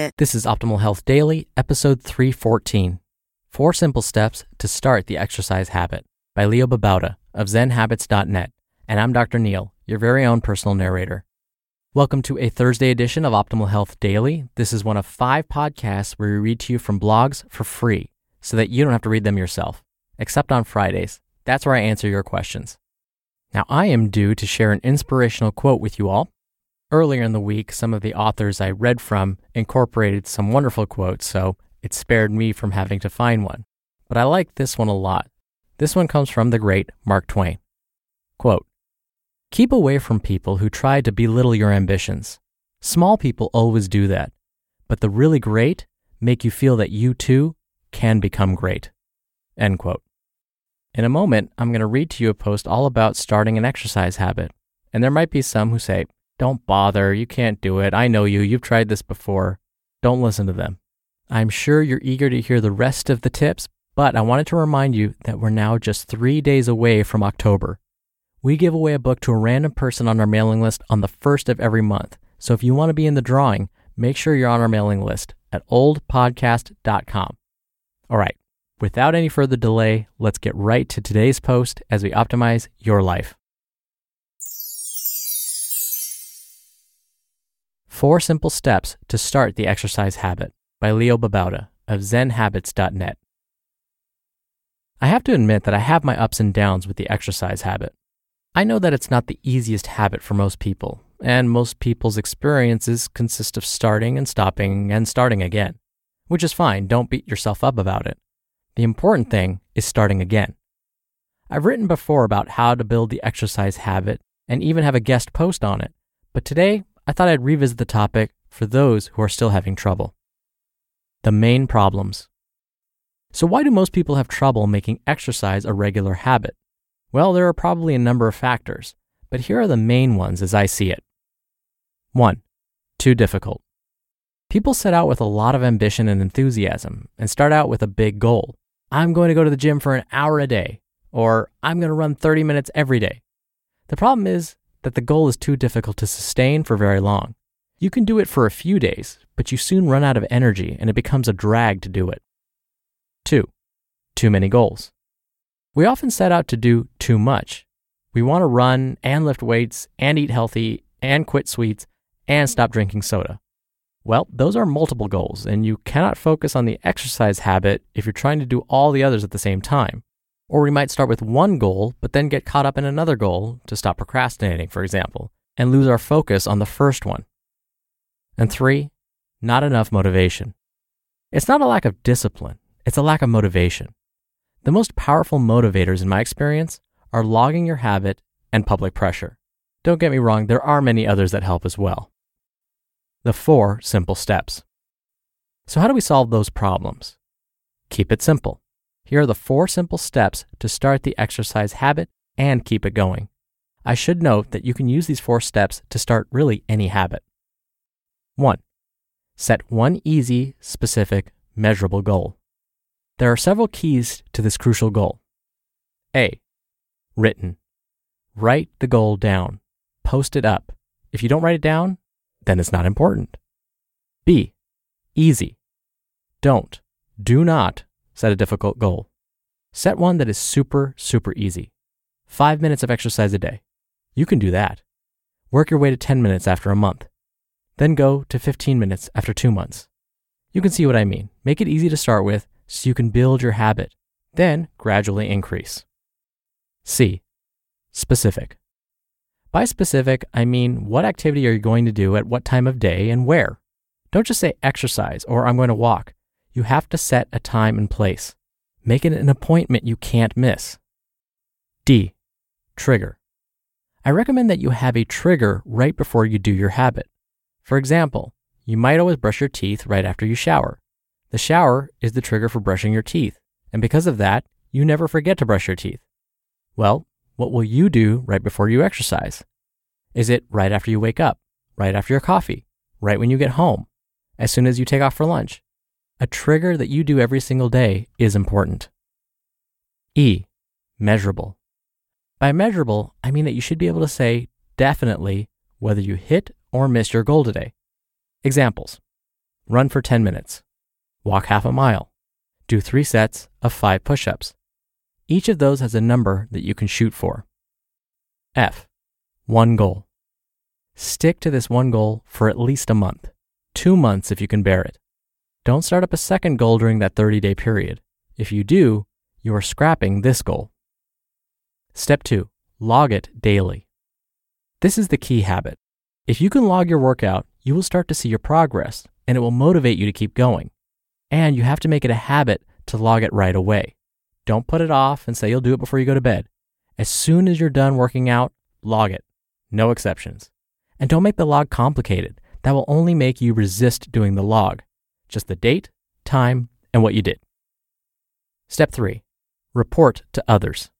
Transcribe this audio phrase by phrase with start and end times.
[0.00, 3.00] This is Optimal Health Daily, episode 314
[3.50, 8.50] Four Simple Steps to Start the Exercise Habit by Leo Babauta of ZenHabits.net.
[8.88, 9.38] And I'm Dr.
[9.38, 11.26] Neil, your very own personal narrator.
[11.92, 14.48] Welcome to a Thursday edition of Optimal Health Daily.
[14.54, 18.08] This is one of five podcasts where we read to you from blogs for free
[18.40, 19.84] so that you don't have to read them yourself,
[20.18, 21.20] except on Fridays.
[21.44, 22.78] That's where I answer your questions.
[23.52, 26.30] Now, I am due to share an inspirational quote with you all.
[26.92, 31.24] Earlier in the week, some of the authors I read from incorporated some wonderful quotes,
[31.24, 33.64] so it spared me from having to find one.
[34.08, 35.30] But I like this one a lot.
[35.78, 37.58] This one comes from the great Mark Twain.
[38.38, 38.66] Quote,
[39.52, 42.40] Keep away from people who try to belittle your ambitions.
[42.80, 44.32] Small people always do that,
[44.88, 45.86] but the really great
[46.20, 47.54] make you feel that you too
[47.92, 48.90] can become great.
[49.56, 50.02] End quote.
[50.92, 53.64] In a moment, I'm going to read to you a post all about starting an
[53.64, 54.50] exercise habit.
[54.92, 56.06] And there might be some who say,
[56.40, 57.12] don't bother.
[57.12, 57.92] You can't do it.
[57.92, 58.40] I know you.
[58.40, 59.60] You've tried this before.
[60.02, 60.78] Don't listen to them.
[61.28, 64.56] I'm sure you're eager to hear the rest of the tips, but I wanted to
[64.56, 67.78] remind you that we're now just three days away from October.
[68.42, 71.08] We give away a book to a random person on our mailing list on the
[71.08, 72.16] first of every month.
[72.38, 75.02] So if you want to be in the drawing, make sure you're on our mailing
[75.02, 77.36] list at oldpodcast.com.
[78.08, 78.36] All right,
[78.80, 83.34] without any further delay, let's get right to today's post as we optimize your life.
[88.00, 93.18] Four Simple Steps to Start the Exercise Habit by Leo Babauta of ZenHabits.net.
[95.02, 97.94] I have to admit that I have my ups and downs with the exercise habit.
[98.54, 103.06] I know that it's not the easiest habit for most people, and most people's experiences
[103.06, 105.74] consist of starting and stopping and starting again,
[106.26, 106.86] which is fine.
[106.86, 108.16] Don't beat yourself up about it.
[108.76, 110.54] The important thing is starting again.
[111.50, 115.34] I've written before about how to build the exercise habit and even have a guest
[115.34, 115.92] post on it,
[116.32, 120.14] but today I thought I'd revisit the topic for those who are still having trouble.
[121.22, 122.28] The main problems.
[123.32, 126.56] So, why do most people have trouble making exercise a regular habit?
[127.12, 128.94] Well, there are probably a number of factors,
[129.30, 131.02] but here are the main ones as I see it.
[132.12, 132.42] 1.
[132.98, 133.62] Too difficult.
[134.48, 137.86] People set out with a lot of ambition and enthusiasm and start out with a
[137.86, 138.56] big goal.
[138.90, 140.80] I'm going to go to the gym for an hour a day,
[141.12, 143.22] or I'm going to run 30 minutes every day.
[143.88, 147.34] The problem is that the goal is too difficult to sustain for very long.
[147.78, 150.76] You can do it for a few days, but you soon run out of energy
[150.78, 152.22] and it becomes a drag to do it.
[153.24, 153.48] 2.
[154.16, 154.90] Too many goals.
[155.74, 157.64] We often set out to do too much.
[158.12, 161.86] We want to run and lift weights and eat healthy and quit sweets
[162.26, 163.40] and stop drinking soda.
[164.02, 168.12] Well, those are multiple goals, and you cannot focus on the exercise habit if you're
[168.12, 170.02] trying to do all the others at the same time.
[170.50, 173.60] Or we might start with one goal, but then get caught up in another goal
[173.68, 177.24] to stop procrastinating, for example, and lose our focus on the first one.
[178.36, 178.90] And three,
[179.40, 180.54] not enough motivation.
[181.30, 183.94] It's not a lack of discipline, it's a lack of motivation.
[184.64, 186.80] The most powerful motivators, in my experience,
[187.12, 188.20] are logging your habit
[188.52, 189.38] and public pressure.
[189.84, 192.10] Don't get me wrong, there are many others that help as well.
[193.22, 194.64] The four simple steps.
[195.68, 197.18] So, how do we solve those problems?
[197.88, 198.60] Keep it simple.
[199.10, 202.08] Here are the four simple steps to start the exercise habit
[202.38, 203.28] and keep it going.
[203.84, 207.24] I should note that you can use these four steps to start really any habit.
[208.36, 208.58] 1.
[209.34, 212.36] Set one easy, specific, measurable goal.
[213.18, 215.20] There are several keys to this crucial goal.
[216.14, 216.38] A.
[217.16, 217.56] Written.
[218.36, 219.58] Write the goal down.
[220.04, 220.70] Post it up.
[221.10, 221.98] If you don't write it down,
[222.46, 223.36] then it's not important.
[224.24, 224.52] B.
[225.16, 225.56] Easy.
[226.40, 226.80] Don't,
[227.20, 227.82] do not
[228.14, 229.08] set a difficult goal.
[229.72, 231.70] Set one that is super, super easy.
[232.26, 233.62] Five minutes of exercise a day.
[234.14, 234.82] You can do that.
[235.50, 237.06] Work your way to 10 minutes after a month.
[237.76, 239.88] Then go to 15 minutes after two months.
[240.52, 241.30] You can see what I mean.
[241.44, 243.94] Make it easy to start with so you can build your habit,
[244.34, 245.84] then gradually increase.
[246.84, 247.22] C.
[247.90, 248.58] Specific.
[249.52, 252.78] By specific, I mean what activity are you going to do at what time of
[252.78, 253.58] day and where?
[254.12, 256.14] Don't just say exercise or I'm going to walk.
[256.52, 258.34] You have to set a time and place.
[258.84, 260.78] Make it an appointment you can't miss.
[261.84, 262.14] D.
[262.76, 263.18] Trigger.
[264.04, 267.06] I recommend that you have a trigger right before you do your habit.
[267.62, 270.80] For example, you might always brush your teeth right after you shower.
[271.30, 273.38] The shower is the trigger for brushing your teeth,
[273.72, 276.00] and because of that, you never forget to brush your teeth.
[276.74, 277.06] Well,
[277.36, 279.44] what will you do right before you exercise?
[280.14, 281.38] Is it right after you wake up,
[281.76, 282.66] right after your coffee,
[283.00, 283.86] right when you get home,
[284.38, 285.62] as soon as you take off for lunch?
[286.22, 288.90] A trigger that you do every single day is important.
[290.14, 290.44] E.
[290.98, 291.56] Measurable.
[292.38, 296.54] By measurable, I mean that you should be able to say definitely whether you hit
[296.72, 297.72] or miss your goal today.
[298.44, 299.00] Examples
[299.66, 300.62] run for 10 minutes,
[301.24, 302.10] walk half a mile,
[302.66, 304.52] do three sets of five push ups.
[305.26, 307.46] Each of those has a number that you can shoot for.
[308.54, 308.86] F.
[309.46, 310.06] One goal.
[310.96, 313.30] Stick to this one goal for at least a month,
[313.74, 314.98] two months if you can bear it.
[315.62, 318.00] Don't start up a second goal during that 30 day period.
[318.38, 319.04] If you do,
[319.42, 320.70] you are scrapping this goal.
[321.92, 322.48] Step two,
[322.78, 323.86] log it daily.
[324.80, 325.78] This is the key habit.
[326.26, 329.40] If you can log your workout, you will start to see your progress and it
[329.40, 330.70] will motivate you to keep going.
[331.30, 333.96] And you have to make it a habit to log it right away.
[334.46, 336.48] Don't put it off and say you'll do it before you go to bed.
[336.96, 339.24] As soon as you're done working out, log it.
[339.70, 340.50] No exceptions.
[340.98, 342.40] And don't make the log complicated.
[342.62, 344.80] That will only make you resist doing the log.
[345.30, 345.90] Just the date,
[346.24, 347.38] time, and what you did.
[348.68, 349.22] Step three,
[349.74, 350.90] report to others.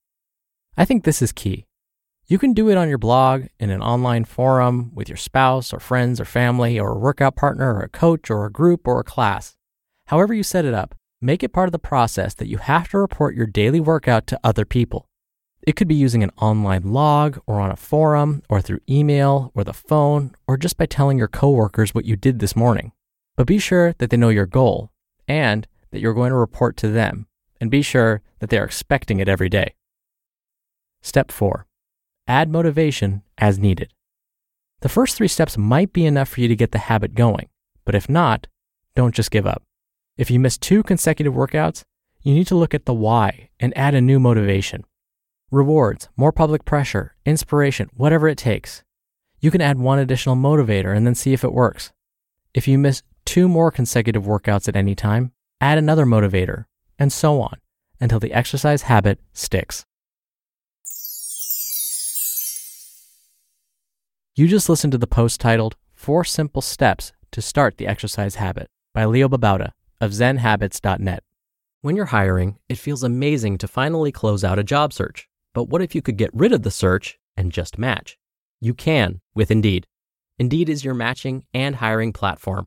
[0.76, 1.66] I think this is key.
[2.26, 5.80] You can do it on your blog, in an online forum, with your spouse or
[5.80, 9.04] friends or family, or a workout partner, or a coach, or a group, or a
[9.04, 9.56] class.
[10.06, 12.98] However, you set it up, make it part of the process that you have to
[12.98, 15.08] report your daily workout to other people.
[15.66, 19.64] It could be using an online log, or on a forum, or through email, or
[19.64, 22.92] the phone, or just by telling your coworkers what you did this morning.
[23.40, 24.90] But be sure that they know your goal
[25.26, 27.26] and that you're going to report to them,
[27.58, 29.76] and be sure that they are expecting it every day.
[31.00, 31.66] Step 4
[32.28, 33.94] Add motivation as needed.
[34.80, 37.48] The first three steps might be enough for you to get the habit going,
[37.86, 38.46] but if not,
[38.94, 39.62] don't just give up.
[40.18, 41.84] If you miss two consecutive workouts,
[42.20, 44.84] you need to look at the why and add a new motivation.
[45.50, 48.82] Rewards, more public pressure, inspiration, whatever it takes.
[49.38, 51.90] You can add one additional motivator and then see if it works.
[52.52, 55.30] If you miss two more consecutive workouts at any time,
[55.60, 56.64] add another motivator,
[56.98, 57.56] and so on
[58.00, 59.84] until the exercise habit sticks.
[64.34, 68.66] You just listened to the post titled Four Simple Steps to Start the Exercise Habit
[68.92, 69.70] by Leo Babauta
[70.00, 71.22] of ZenHabits.net.
[71.82, 75.28] When you're hiring, it feels amazing to finally close out a job search.
[75.54, 78.18] But what if you could get rid of the search and just match?
[78.60, 79.86] You can with Indeed.
[80.36, 82.66] Indeed is your matching and hiring platform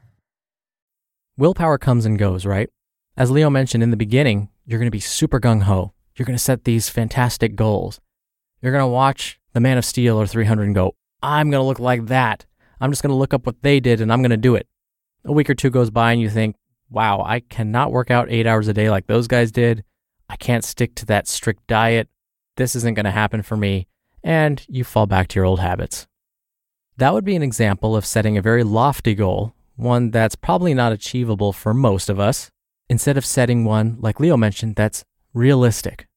[1.41, 2.69] Willpower comes and goes, right?
[3.17, 5.91] As Leo mentioned in the beginning, you're going to be super gung ho.
[6.15, 7.99] You're going to set these fantastic goals.
[8.61, 10.93] You're going to watch The Man of Steel or 300 and go,
[11.23, 12.45] I'm going to look like that.
[12.79, 14.67] I'm just going to look up what they did and I'm going to do it.
[15.25, 16.57] A week or two goes by and you think,
[16.91, 19.83] wow, I cannot work out eight hours a day like those guys did.
[20.29, 22.07] I can't stick to that strict diet.
[22.57, 23.87] This isn't going to happen for me.
[24.23, 26.05] And you fall back to your old habits.
[26.97, 30.91] That would be an example of setting a very lofty goal, one that's probably not
[30.91, 32.49] achievable for most of us,
[32.89, 36.07] instead of setting one, like Leo mentioned, that's realistic.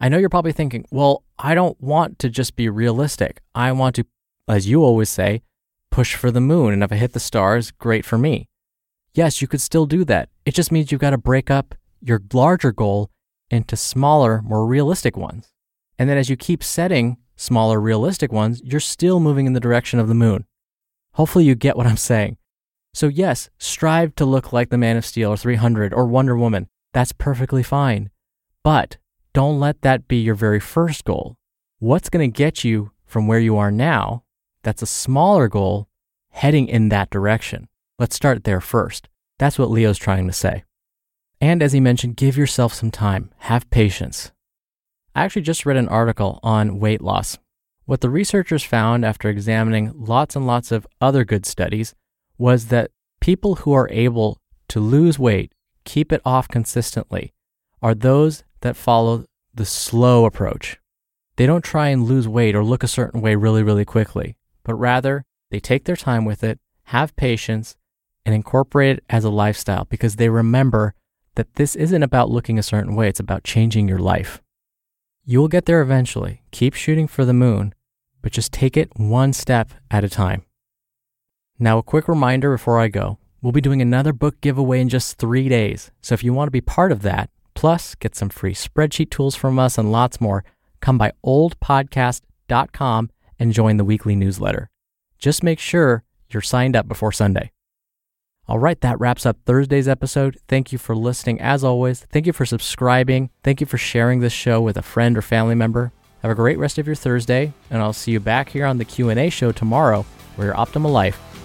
[0.00, 3.40] I know you're probably thinking, well, I don't want to just be realistic.
[3.54, 4.06] I want to,
[4.48, 5.42] as you always say,
[5.90, 6.72] push for the moon.
[6.72, 8.48] And if I hit the stars, great for me.
[9.12, 10.28] Yes, you could still do that.
[10.44, 13.10] It just means you've got to break up your larger goal
[13.50, 15.52] into smaller, more realistic ones.
[15.98, 19.98] And then as you keep setting smaller, realistic ones, you're still moving in the direction
[19.98, 20.46] of the moon.
[21.14, 22.36] Hopefully, you get what I'm saying.
[22.92, 26.68] So, yes, strive to look like the Man of Steel or 300 or Wonder Woman.
[26.92, 28.10] That's perfectly fine.
[28.64, 28.98] But
[29.32, 31.36] don't let that be your very first goal.
[31.78, 34.24] What's going to get you from where you are now?
[34.62, 35.88] That's a smaller goal
[36.30, 37.68] heading in that direction.
[37.98, 39.08] Let's start there first.
[39.38, 40.64] That's what Leo's trying to say.
[41.40, 44.32] And as he mentioned, give yourself some time, have patience.
[45.14, 47.38] I actually just read an article on weight loss.
[47.86, 51.94] What the researchers found after examining lots and lots of other good studies
[52.40, 55.52] was that people who are able to lose weight,
[55.84, 57.34] keep it off consistently,
[57.82, 60.78] are those that follow the slow approach.
[61.36, 64.74] They don't try and lose weight or look a certain way really, really quickly, but
[64.74, 67.76] rather they take their time with it, have patience,
[68.24, 70.94] and incorporate it as a lifestyle because they remember
[71.34, 74.42] that this isn't about looking a certain way, it's about changing your life.
[75.24, 76.42] You will get there eventually.
[76.50, 77.74] Keep shooting for the moon,
[78.22, 80.44] but just take it one step at a time.
[81.62, 85.18] Now, a quick reminder before I go we'll be doing another book giveaway in just
[85.18, 85.90] three days.
[86.00, 89.36] So if you want to be part of that, plus get some free spreadsheet tools
[89.36, 90.42] from us and lots more,
[90.80, 94.70] come by oldpodcast.com and join the weekly newsletter.
[95.18, 97.50] Just make sure you're signed up before Sunday.
[98.48, 100.38] All right, that wraps up Thursday's episode.
[100.48, 102.06] Thank you for listening as always.
[102.10, 103.30] Thank you for subscribing.
[103.42, 105.92] Thank you for sharing this show with a friend or family member.
[106.22, 108.84] Have a great rest of your Thursday, and I'll see you back here on the
[108.84, 111.20] Q&A show tomorrow where your optimal life